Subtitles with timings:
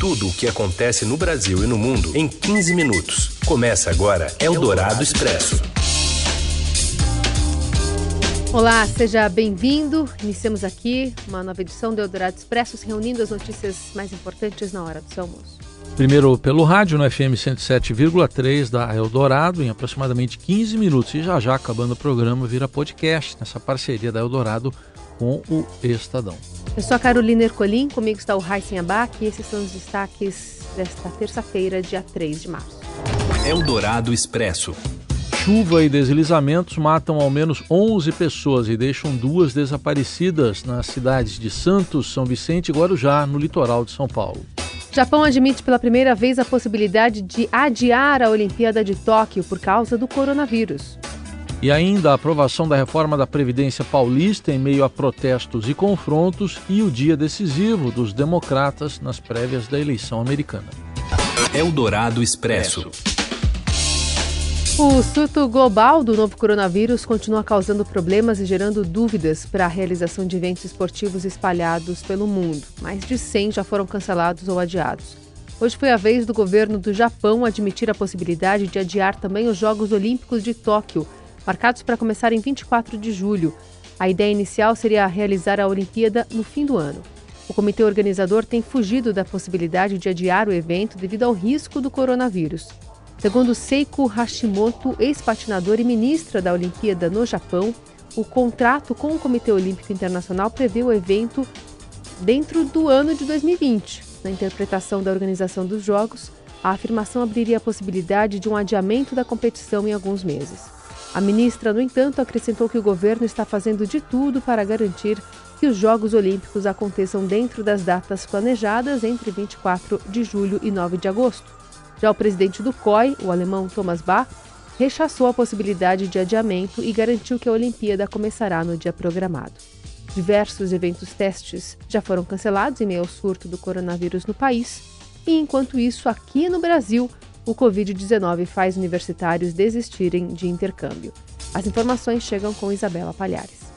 [0.00, 3.36] Tudo o que acontece no Brasil e no mundo em 15 minutos.
[3.44, 5.60] Começa agora Eldorado Expresso.
[8.50, 10.08] Olá, seja bem-vindo.
[10.22, 14.82] Iniciamos aqui uma nova edição do Eldorado Expresso, se reunindo as notícias mais importantes na
[14.82, 15.58] hora do seu almoço.
[15.96, 21.12] Primeiro pelo rádio no FM 107,3 da Eldorado, em aproximadamente 15 minutos.
[21.12, 24.72] E já já, acabando o programa, vira podcast, nessa parceria da Eldorado
[25.20, 26.34] com o Estadão.
[26.74, 30.60] Eu sou a Carolina Ercolim, comigo está o Raíssen Abac e esses são os destaques
[30.74, 32.80] desta terça-feira, dia 3 de março.
[33.46, 34.74] Eldorado Expresso.
[35.44, 41.50] Chuva e deslizamentos matam ao menos 11 pessoas e deixam duas desaparecidas nas cidades de
[41.50, 44.40] Santos, São Vicente e Guarujá, no litoral de São Paulo.
[44.92, 49.98] Japão admite pela primeira vez a possibilidade de adiar a Olimpíada de Tóquio por causa
[49.98, 50.98] do coronavírus.
[51.62, 56.58] E ainda a aprovação da reforma da Previdência Paulista em meio a protestos e confrontos
[56.70, 60.68] e o dia decisivo dos democratas nas prévias da eleição americana.
[61.52, 62.90] Eldorado Expresso.
[64.78, 70.26] O surto global do novo coronavírus continua causando problemas e gerando dúvidas para a realização
[70.26, 72.62] de eventos esportivos espalhados pelo mundo.
[72.80, 75.14] Mais de 100 já foram cancelados ou adiados.
[75.60, 79.58] Hoje foi a vez do governo do Japão admitir a possibilidade de adiar também os
[79.58, 81.06] Jogos Olímpicos de Tóquio
[81.46, 83.54] marcados para começar em 24 de julho.
[83.98, 87.02] A ideia inicial seria realizar a Olimpíada no fim do ano.
[87.48, 91.90] O comitê organizador tem fugido da possibilidade de adiar o evento devido ao risco do
[91.90, 92.68] coronavírus.
[93.18, 97.74] Segundo Seiko Hashimoto, ex-patinador e ministra da Olimpíada no Japão,
[98.16, 101.46] o contrato com o Comitê Olímpico Internacional prevê o evento
[102.20, 104.02] dentro do ano de 2020.
[104.24, 106.30] Na interpretação da organização dos Jogos,
[106.62, 110.79] a afirmação abriria a possibilidade de um adiamento da competição em alguns meses.
[111.12, 115.20] A ministra, no entanto, acrescentou que o governo está fazendo de tudo para garantir
[115.58, 120.96] que os Jogos Olímpicos aconteçam dentro das datas planejadas entre 24 de julho e 9
[120.96, 121.50] de agosto.
[122.00, 124.28] Já o presidente do COI, o alemão Thomas Bach,
[124.78, 129.52] rechaçou a possibilidade de adiamento e garantiu que a Olimpíada começará no dia programado.
[130.14, 134.80] Diversos eventos testes já foram cancelados em meio ao surto do coronavírus no país,
[135.26, 137.10] e enquanto isso, aqui no Brasil,
[137.46, 141.12] o Covid-19 faz universitários desistirem de intercâmbio.
[141.54, 143.69] As informações chegam com Isabela Palhares.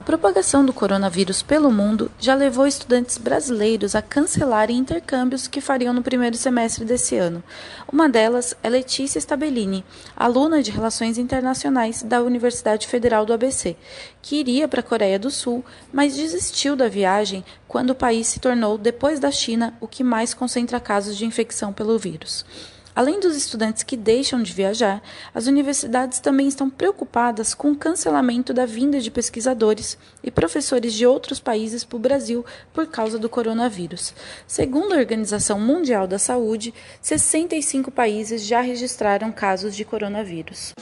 [0.00, 5.92] A propagação do coronavírus pelo mundo já levou estudantes brasileiros a cancelarem intercâmbios que fariam
[5.92, 7.44] no primeiro semestre desse ano.
[7.86, 9.84] Uma delas é Letícia Stabellini,
[10.16, 13.76] aluna de Relações Internacionais da Universidade Federal do ABC,
[14.22, 15.62] que iria para a Coreia do Sul,
[15.92, 20.32] mas desistiu da viagem quando o país se tornou, depois da China, o que mais
[20.32, 22.46] concentra casos de infecção pelo vírus.
[22.94, 25.00] Além dos estudantes que deixam de viajar,
[25.32, 31.06] as universidades também estão preocupadas com o cancelamento da vinda de pesquisadores e professores de
[31.06, 34.12] outros países para o Brasil por causa do coronavírus.
[34.46, 40.72] Segundo a Organização Mundial da Saúde, 65 países já registraram casos de coronavírus.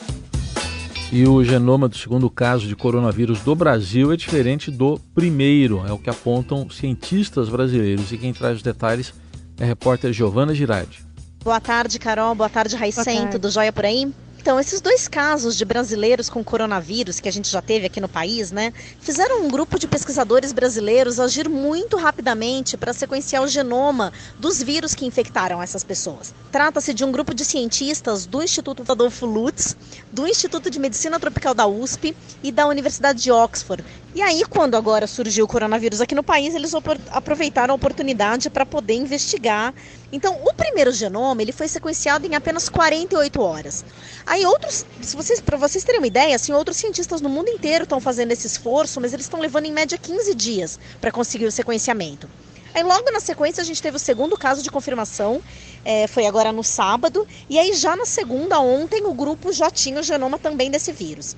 [1.10, 5.92] E o genoma do segundo caso de coronavírus do Brasil é diferente do primeiro, é
[5.92, 8.12] o que apontam cientistas brasileiros.
[8.12, 9.14] E quem traz os detalhes
[9.58, 11.07] é a repórter Giovana Girardi.
[11.48, 12.34] Boa tarde, Carol.
[12.34, 13.30] Boa tarde, Raicen.
[13.30, 14.12] Tudo jóia por aí?
[14.40, 18.08] Então, esses dois casos de brasileiros com coronavírus que a gente já teve aqui no
[18.08, 24.12] país, né, fizeram um grupo de pesquisadores brasileiros agir muito rapidamente para sequenciar o genoma
[24.38, 26.32] dos vírus que infectaram essas pessoas.
[26.50, 29.76] Trata-se de um grupo de cientistas do Instituto Adolfo Lutz,
[30.10, 33.84] do Instituto de Medicina Tropical da USP e da Universidade de Oxford.
[34.14, 36.72] E aí, quando agora surgiu o coronavírus aqui no país, eles
[37.10, 39.74] aproveitaram a oportunidade para poder investigar.
[40.10, 43.84] Então, o primeiro genoma ele foi sequenciado em apenas 48 horas.
[44.28, 47.84] Aí outros, se vocês, para vocês terem uma ideia, assim, outros cientistas no mundo inteiro
[47.84, 51.50] estão fazendo esse esforço, mas eles estão levando em média 15 dias para conseguir o
[51.50, 52.28] sequenciamento.
[52.74, 55.42] Aí logo na sequência a gente teve o segundo caso de confirmação,
[55.82, 59.98] é, foi agora no sábado, e aí já na segunda, ontem, o grupo já tinha
[59.98, 61.34] o genoma também desse vírus.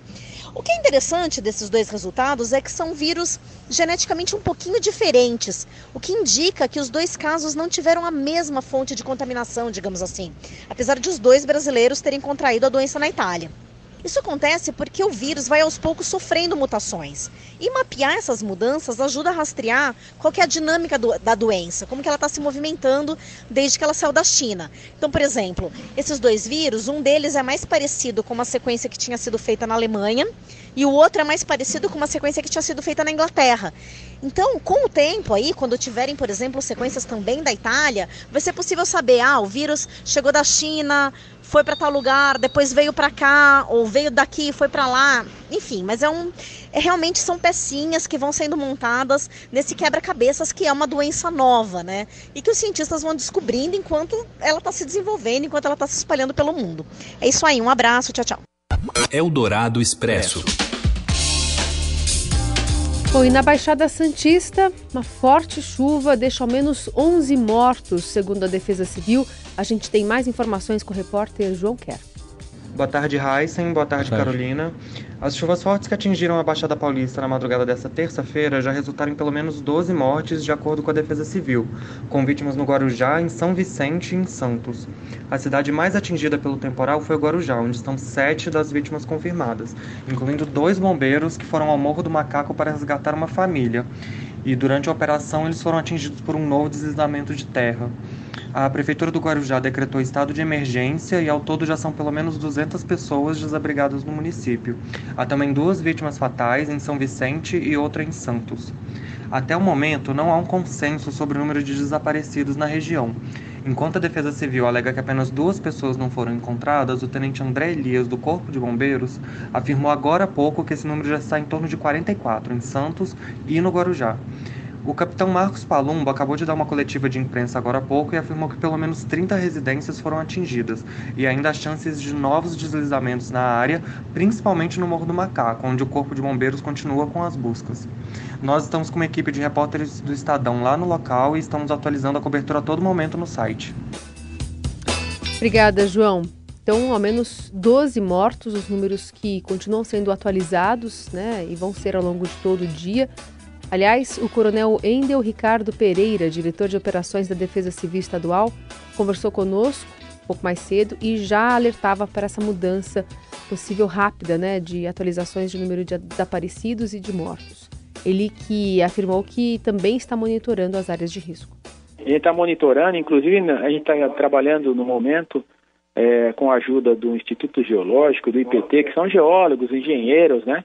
[0.53, 3.39] O que é interessante desses dois resultados é que são vírus
[3.69, 8.61] geneticamente um pouquinho diferentes, o que indica que os dois casos não tiveram a mesma
[8.61, 10.35] fonte de contaminação, digamos assim,
[10.69, 13.51] apesar de os dois brasileiros terem contraído a doença na Itália.
[14.05, 17.31] Isso acontece porque o vírus vai aos poucos sofrendo mutações.
[17.61, 22.03] E mapear essas mudanças ajuda a rastrear qual é a dinâmica do, da doença, como
[22.03, 23.17] que ela está se movimentando
[23.49, 24.71] desde que ela saiu da China.
[24.97, 28.99] Então, por exemplo, esses dois vírus, um deles é mais parecido com uma sequência que
[28.99, 30.27] tinha sido feita na Alemanha
[30.77, 33.73] e o outro é mais parecido com uma sequência que tinha sido feita na Inglaterra.
[34.23, 38.53] Então, com o tempo aí, quando tiverem, por exemplo, sequências também da Itália, vai ser
[38.53, 41.13] possível saber, ah, o vírus chegou da China,
[41.51, 45.83] foi para tal lugar, depois veio para cá, ou veio daqui, foi para lá, enfim,
[45.83, 46.31] mas é um
[46.73, 51.83] é realmente são pecinhas que vão sendo montadas nesse quebra-cabeças que é uma doença nova,
[51.83, 52.07] né?
[52.37, 55.97] E que os cientistas vão descobrindo enquanto ela está se desenvolvendo, enquanto ela está se
[55.97, 56.87] espalhando pelo mundo.
[57.21, 58.39] É isso aí, um abraço, tchau, tchau.
[59.11, 60.45] Eldorado Expresso.
[63.13, 68.47] Bom, e na Baixada Santista, uma forte chuva deixa ao menos 11 mortos, segundo a
[68.47, 69.27] Defesa Civil.
[69.61, 71.99] A gente tem mais informações com o repórter João Kerr.
[72.75, 73.75] Boa tarde, Heisen.
[73.75, 74.73] Boa tarde, Boa tarde, Carolina.
[75.21, 79.15] As chuvas fortes que atingiram a Baixada Paulista na madrugada desta terça-feira já resultaram em
[79.15, 81.69] pelo menos 12 mortes, de acordo com a Defesa Civil,
[82.09, 84.89] com vítimas no Guarujá, em São Vicente e em Santos.
[85.31, 89.77] A cidade mais atingida pelo temporal foi o Guarujá, onde estão sete das vítimas confirmadas,
[90.11, 93.85] incluindo dois bombeiros que foram ao Morro do Macaco para resgatar uma família.
[94.43, 97.91] E durante a operação, eles foram atingidos por um novo deslizamento de terra.
[98.53, 102.37] A Prefeitura do Guarujá decretou estado de emergência e ao todo já são pelo menos
[102.37, 104.77] 200 pessoas desabrigadas no município.
[105.17, 108.75] Há também duas vítimas fatais em São Vicente e outra em Santos.
[109.31, 113.15] Até o momento, não há um consenso sobre o número de desaparecidos na região.
[113.65, 117.71] Enquanto a Defesa Civil alega que apenas duas pessoas não foram encontradas, o tenente André
[117.71, 119.21] Elias, do Corpo de Bombeiros,
[119.55, 123.15] afirmou agora há pouco que esse número já está em torno de 44 em Santos
[123.47, 124.17] e no Guarujá.
[124.83, 128.19] O capitão Marcos Palumbo acabou de dar uma coletiva de imprensa agora há pouco e
[128.19, 130.83] afirmou que pelo menos 30 residências foram atingidas
[131.19, 133.83] e ainda há chances de novos deslizamentos na área,
[134.15, 137.87] principalmente no Morro do Macaco, onde o Corpo de Bombeiros continua com as buscas.
[138.43, 142.19] Nós estamos com uma equipe de repórteres do Estadão lá no local e estamos atualizando
[142.19, 143.75] a cobertura a todo momento no site.
[145.37, 146.23] Obrigada, João.
[146.63, 151.97] Então, ao menos 12 mortos, os números que continuam sendo atualizados né, e vão ser
[151.97, 153.11] ao longo de todo o dia.
[153.71, 158.49] Aliás, o coronel Endel Ricardo Pereira, diretor de operações da Defesa Civil Estadual,
[158.97, 159.89] conversou conosco
[160.25, 163.05] um pouco mais cedo e já alertava para essa mudança
[163.49, 167.71] possível rápida né, de atualizações de número de desaparecidos e de mortos.
[168.05, 171.57] Ele que afirmou que também está monitorando as áreas de risco.
[171.99, 175.45] A gente está monitorando, inclusive a gente está trabalhando no momento
[175.95, 180.65] é, com a ajuda do Instituto Geológico, do IPT, que são geólogos, engenheiros, né?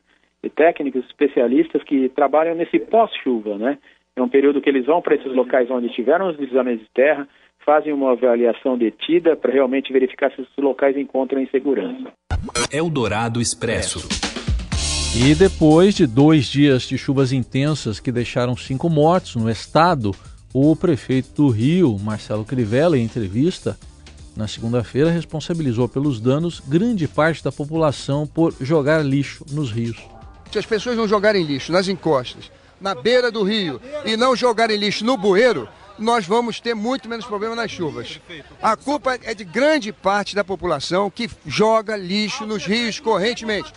[0.50, 3.78] Técnicos especialistas que trabalham nesse pós-chuva, né?
[4.16, 7.28] É um período que eles vão para esses locais onde tiveram os deslizamentos de terra,
[7.66, 12.14] fazem uma avaliação detida para realmente verificar se esses locais encontram insegurança.
[12.72, 14.08] Eldorado Expresso.
[15.18, 20.12] E depois de dois dias de chuvas intensas que deixaram cinco mortos no estado,
[20.54, 23.78] o prefeito do Rio, Marcelo Crivella, em entrevista
[24.36, 30.15] na segunda-feira, responsabilizou pelos danos grande parte da população por jogar lixo nos rios.
[30.52, 34.78] Se as pessoas não jogarem lixo nas encostas, na beira do rio e não jogarem
[34.78, 38.20] lixo no bueiro, nós vamos ter muito menos problema nas chuvas.
[38.62, 43.72] A culpa é de grande parte da população que joga lixo nos rios correntemente.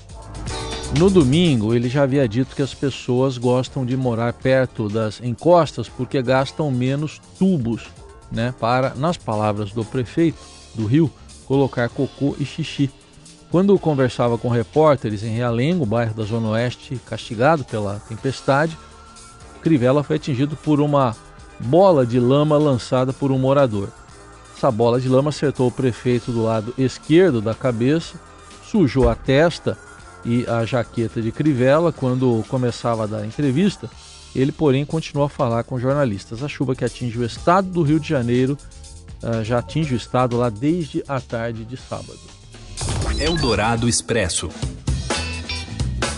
[0.97, 5.89] No domingo, ele já havia dito que as pessoas gostam de morar perto das encostas
[5.89, 7.89] porque gastam menos tubos,
[8.33, 10.39] né, para, nas palavras do prefeito
[10.75, 11.11] do Rio,
[11.47, 12.91] colocar cocô e xixi.
[13.51, 18.77] Quando conversava com repórteres em Realengo, bairro da Zona Oeste, castigado pela tempestade,
[19.63, 21.17] Crivella foi atingido por uma
[21.59, 23.89] bola de lama lançada por um morador.
[24.55, 28.21] Essa bola de lama acertou o prefeito do lado esquerdo da cabeça,
[28.71, 29.79] sujou a testa
[30.25, 33.89] e a jaqueta de Crivella quando começava a dar entrevista.
[34.35, 36.43] Ele, porém, continuou a falar com jornalistas.
[36.43, 38.59] A chuva que atinge o estado do Rio de Janeiro
[39.23, 42.38] uh, já atinge o estado lá desde a tarde de sábado.
[43.21, 44.49] Eldorado Expresso.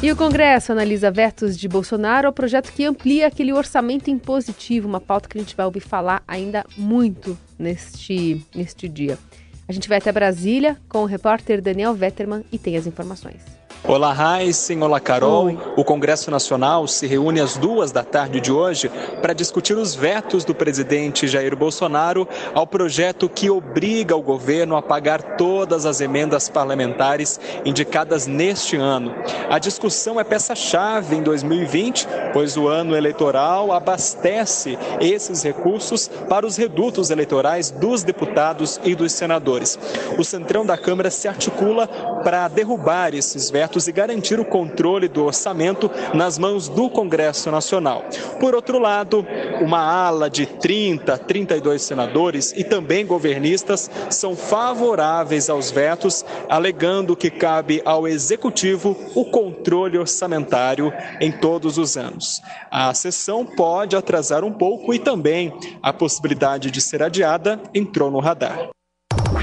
[0.02, 5.00] E o Congresso analisa vetos de Bolsonaro ao projeto que amplia aquele orçamento impositivo, uma
[5.00, 9.18] pauta que a gente vai ouvir falar ainda muito neste, neste dia.
[9.66, 13.59] A gente vai até Brasília com o repórter Daniel Vetterman e tem as informações.
[13.82, 14.82] Olá, Heisen.
[14.82, 15.46] Olá, Carol.
[15.46, 15.58] Oi.
[15.74, 18.90] O Congresso Nacional se reúne às duas da tarde de hoje
[19.22, 24.82] para discutir os vetos do presidente Jair Bolsonaro ao projeto que obriga o governo a
[24.82, 29.14] pagar todas as emendas parlamentares indicadas neste ano.
[29.48, 36.56] A discussão é peça-chave em 2020, pois o ano eleitoral abastece esses recursos para os
[36.56, 39.78] redutos eleitorais dos deputados e dos senadores.
[40.18, 41.88] O centrão da Câmara se articula
[42.22, 48.04] para derrubar esses vetos e garantir o controle do orçamento nas mãos do Congresso Nacional.
[48.38, 49.26] Por outro lado,
[49.60, 57.30] uma ala de 30, 32 senadores e também governistas são favoráveis aos vetos, alegando que
[57.30, 62.40] cabe ao executivo o controle orçamentário em todos os anos.
[62.70, 68.20] A sessão pode atrasar um pouco e também a possibilidade de ser adiada entrou no
[68.20, 68.70] radar.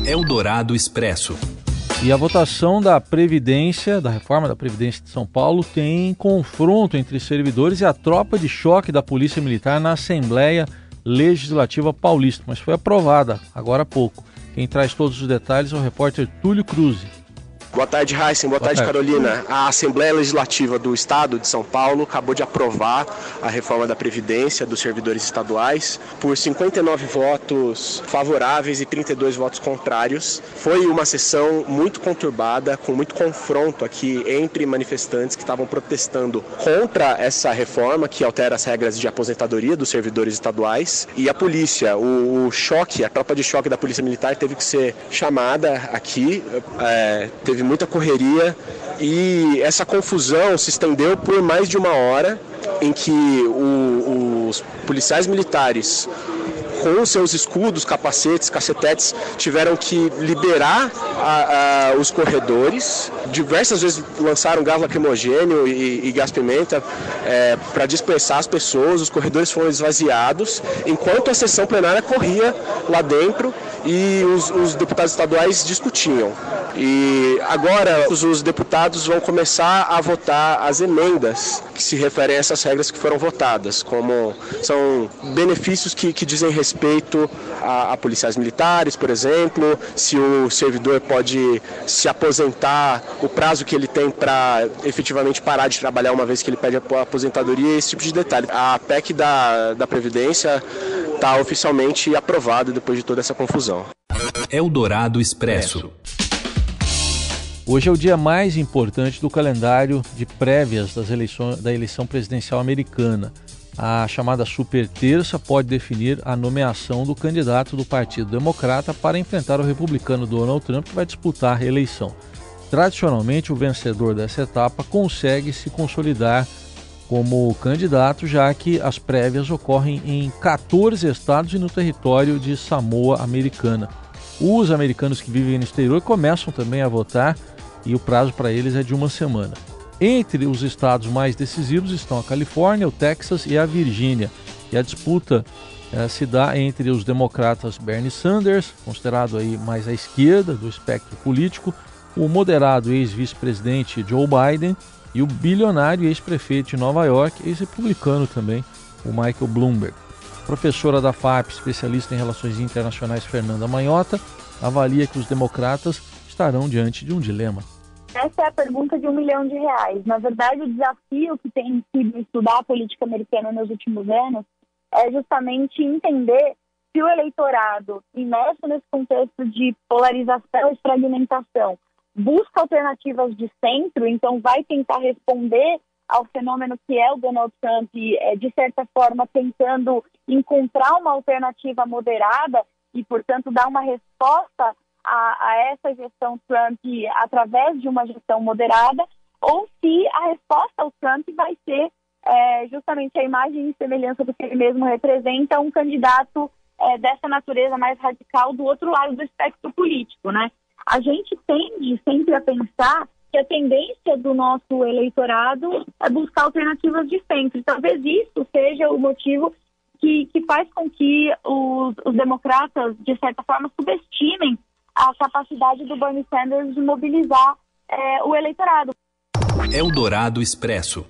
[0.05, 1.37] Eldorado Expresso.
[2.03, 7.19] E a votação da Previdência, da reforma da Previdência de São Paulo, tem confronto entre
[7.19, 10.67] servidores e a tropa de choque da Polícia Militar na Assembleia
[11.03, 14.23] Legislativa Paulista, mas foi aprovada agora há pouco.
[14.53, 16.99] Quem traz todos os detalhes é o repórter Túlio Cruz.
[17.77, 18.49] Boa tarde, Heisen.
[18.49, 19.45] Boa, Boa tarde, tarde, Carolina.
[19.47, 23.05] A Assembleia Legislativa do Estado de São Paulo acabou de aprovar
[23.39, 30.41] a reforma da Previdência dos servidores estaduais por 59 votos favoráveis e 32 votos contrários.
[30.55, 37.15] Foi uma sessão muito conturbada, com muito confronto aqui entre manifestantes que estavam protestando contra
[37.19, 41.95] essa reforma que altera as regras de aposentadoria dos servidores estaduais e a polícia.
[41.95, 46.43] O, o choque, a tropa de choque da Polícia Militar teve que ser chamada aqui.
[46.79, 48.55] É, teve muita correria
[48.99, 52.39] e essa confusão se estendeu por mais de uma hora
[52.81, 56.07] em que o, os policiais militares
[56.81, 63.11] com seus escudos, capacetes, cacetetes, tiveram que liberar a, a, os corredores.
[63.27, 66.83] Diversas vezes lançaram gás lacrimogênio e, e gás pimenta
[67.25, 69.01] é, para dispersar as pessoas.
[69.01, 72.55] Os corredores foram esvaziados, enquanto a sessão plenária corria
[72.87, 73.53] lá dentro
[73.85, 76.31] e os, os deputados estaduais discutiam.
[76.75, 82.61] E agora os deputados vão começar a votar as emendas que se referem a essas
[82.63, 87.29] regras que foram votadas, como são benefícios que, que dizem respeito
[87.61, 93.75] a, a policiais militares, por exemplo, se o servidor pode se aposentar, o prazo que
[93.75, 97.89] ele tem para efetivamente parar de trabalhar uma vez que ele pede a aposentadoria, esse
[97.89, 98.47] tipo de detalhe.
[98.49, 100.63] A PEC da, da Previdência
[101.15, 103.85] está oficialmente aprovada depois de toda essa confusão.
[104.49, 105.91] Eldorado Expresso.
[107.69, 112.61] Hoje é o dia mais importante do calendário de prévias das eleições, da eleição presidencial
[112.61, 113.33] americana.
[113.77, 119.59] A chamada Super Terça pode definir a nomeação do candidato do Partido Democrata para enfrentar
[119.59, 122.15] o republicano Donald Trump, que vai disputar a reeleição.
[122.71, 126.47] Tradicionalmente, o vencedor dessa etapa consegue se consolidar
[127.09, 133.21] como candidato, já que as prévias ocorrem em 14 estados e no território de Samoa
[133.21, 133.89] Americana.
[134.39, 137.35] Os americanos que vivem no exterior começam também a votar
[137.87, 139.53] e o prazo para eles é de uma semana.
[139.99, 144.29] Entre os estados mais decisivos estão a Califórnia, o Texas e a Virgínia.
[144.71, 145.43] E a disputa
[145.91, 151.15] eh, se dá entre os democratas Bernie Sanders, considerado aí mais à esquerda do espectro
[151.23, 151.73] político,
[152.15, 154.75] o moderado ex-vice-presidente Joe Biden
[155.15, 158.63] e o bilionário ex-prefeito de Nova York, ex-republicano também,
[159.05, 159.95] o Michael Bloomberg.
[160.45, 164.19] Professora da FAP, especialista em relações internacionais Fernanda Manhota,
[164.61, 167.63] avalia que os democratas estarão diante de um dilema.
[168.17, 170.03] Essa é a pergunta de um milhão de reais.
[170.05, 174.43] Na verdade, o desafio que tem sido estudar a política americana nos últimos anos
[174.91, 176.55] é justamente entender
[176.91, 181.77] se o eleitorado, imerso nesse contexto de polarização e fragmentação,
[182.15, 187.91] busca alternativas de centro, então vai tentar responder ao fenômeno que é o Donald Trump,
[187.95, 194.75] é, de certa forma tentando encontrar uma alternativa moderada e, portanto, dar uma resposta
[195.07, 196.79] a, a essa gestão Trump
[197.15, 199.05] através de uma gestão moderada,
[199.41, 201.89] ou se a resposta ao Trump vai ser
[202.25, 207.27] é, justamente a imagem e semelhança do que ele mesmo representa, um candidato é, dessa
[207.27, 210.51] natureza mais radical do outro lado do espectro político, né?
[210.85, 217.07] A gente tende sempre a pensar que a tendência do nosso eleitorado é buscar alternativas
[217.09, 217.63] de centro.
[217.63, 219.53] Talvez isso seja o motivo
[219.99, 224.57] que, que faz com que os, os democratas, de certa forma, subestimem
[224.97, 227.55] a capacidade do Bernie Sanders de mobilizar
[227.89, 228.91] é, o eleitorado.
[229.71, 231.05] Eldorado Expresso.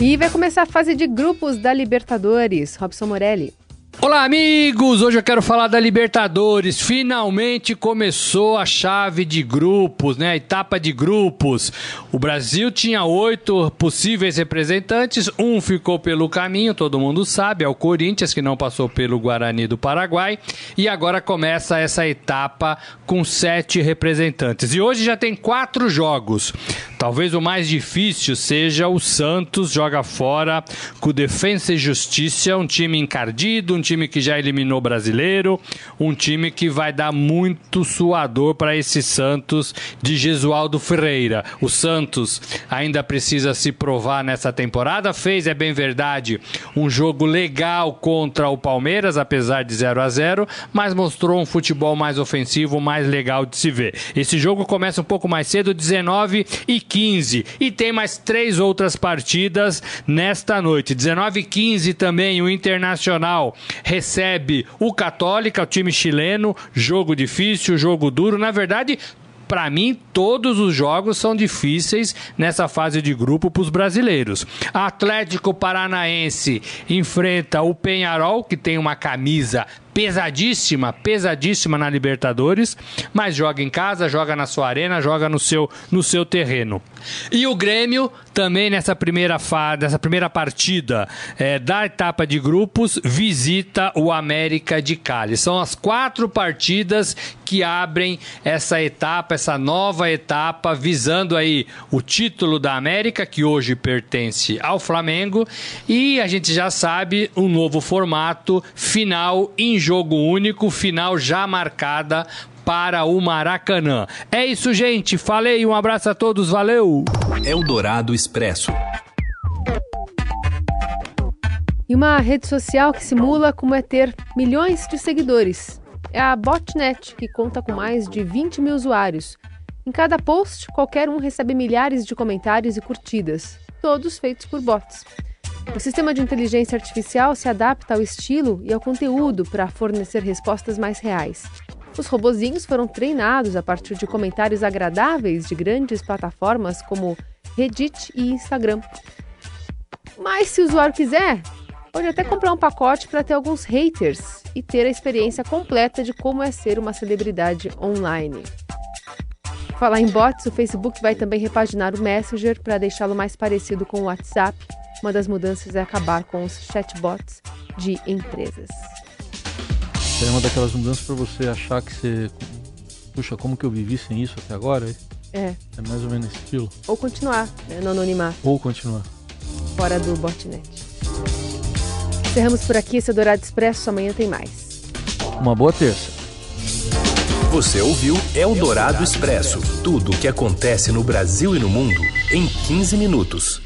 [0.00, 2.76] E vai começar a fase de grupos da Libertadores.
[2.76, 3.54] Robson Morelli.
[4.00, 5.00] Olá, amigos!
[5.00, 6.78] Hoje eu quero falar da Libertadores.
[6.78, 10.30] Finalmente começou a chave de grupos, né?
[10.30, 11.72] A etapa de grupos.
[12.12, 17.74] O Brasil tinha oito possíveis representantes, um ficou pelo caminho, todo mundo sabe, é o
[17.74, 20.38] Corinthians, que não passou pelo Guarani do Paraguai.
[20.76, 24.74] E agora começa essa etapa com sete representantes.
[24.74, 26.52] E hoje já tem quatro jogos.
[26.98, 30.64] Talvez o mais difícil seja o Santos joga fora
[31.00, 35.60] com o Defensa e Justiça, um time encardido, um time que já eliminou brasileiro,
[36.00, 41.44] um time que vai dar muito suador para esse Santos de Gesualdo Ferreira.
[41.60, 46.40] O Santos ainda precisa se provar nessa temporada, fez, é bem verdade,
[46.74, 51.94] um jogo legal contra o Palmeiras, apesar de 0 a 0 mas mostrou um futebol
[51.94, 53.94] mais ofensivo, mais legal de se ver.
[54.16, 57.44] Esse jogo começa um pouco mais cedo, 19 e 15.
[57.60, 60.94] E tem mais três outras partidas nesta noite.
[60.94, 66.56] 19 e 15 também o Internacional recebe o Católica, o time chileno.
[66.72, 68.38] Jogo difícil, jogo duro.
[68.38, 68.98] Na verdade,
[69.46, 74.46] para mim, todos os jogos são difíceis nessa fase de grupo para os brasileiros.
[74.72, 82.76] Atlético Paranaense enfrenta o Penharol, que tem uma camisa pesadíssima, pesadíssima na Libertadores,
[83.12, 86.82] mas joga em casa, joga na sua arena, joga no seu, no seu terreno.
[87.30, 91.08] E o Grêmio também nessa primeira fase, nessa primeira partida
[91.38, 95.36] é, da etapa de grupos visita o América de Cali.
[95.36, 102.58] São as quatro partidas que abrem essa etapa, essa nova etapa visando aí o título
[102.58, 105.46] da América que hoje pertence ao Flamengo
[105.88, 112.26] e a gente já sabe um novo formato final em jogo único, final já marcada
[112.64, 114.06] para o Maracanã.
[114.32, 115.18] É isso, gente.
[115.18, 117.04] Falei, um abraço a todos, valeu!
[117.44, 118.72] Eldorado Expresso.
[121.86, 125.78] E uma rede social que simula como é ter milhões de seguidores.
[126.10, 129.36] É a Botnet, que conta com mais de 20 mil usuários.
[129.84, 135.04] Em cada post, qualquer um recebe milhares de comentários e curtidas, todos feitos por bots.
[135.72, 140.78] O sistema de inteligência artificial se adapta ao estilo e ao conteúdo para fornecer respostas
[140.78, 141.44] mais reais.
[141.96, 147.16] Os robozinhos foram treinados a partir de comentários agradáveis de grandes plataformas como
[147.56, 148.80] Reddit e Instagram.
[150.18, 151.40] Mas se o usuário quiser,
[151.92, 156.12] pode até comprar um pacote para ter alguns haters e ter a experiência completa de
[156.12, 158.42] como é ser uma celebridade online.
[159.78, 164.00] Falar em bots, o Facebook vai também repaginar o Messenger para deixá-lo mais parecido com
[164.00, 164.56] o WhatsApp.
[165.02, 167.42] Uma das mudanças é acabar com os chatbots
[167.76, 168.68] de empresas.
[170.22, 172.30] É uma daquelas mudanças para você achar que você.
[173.12, 174.94] Puxa, como que eu vivi sem isso até agora?
[175.32, 175.54] É.
[175.76, 176.70] É mais ou menos esse estilo.
[176.86, 178.36] Ou continuar né, no anonimato.
[178.42, 179.02] Ou continuar.
[179.76, 180.62] Fora do botnet.
[182.30, 183.90] Encerramos por aqui esse Dourado Expresso.
[183.90, 184.82] Amanhã tem mais.
[185.40, 186.10] Uma boa terça.
[187.50, 192.00] Você ouviu Eldorado Expresso tudo o que acontece no Brasil e no mundo
[192.32, 193.63] em 15 minutos.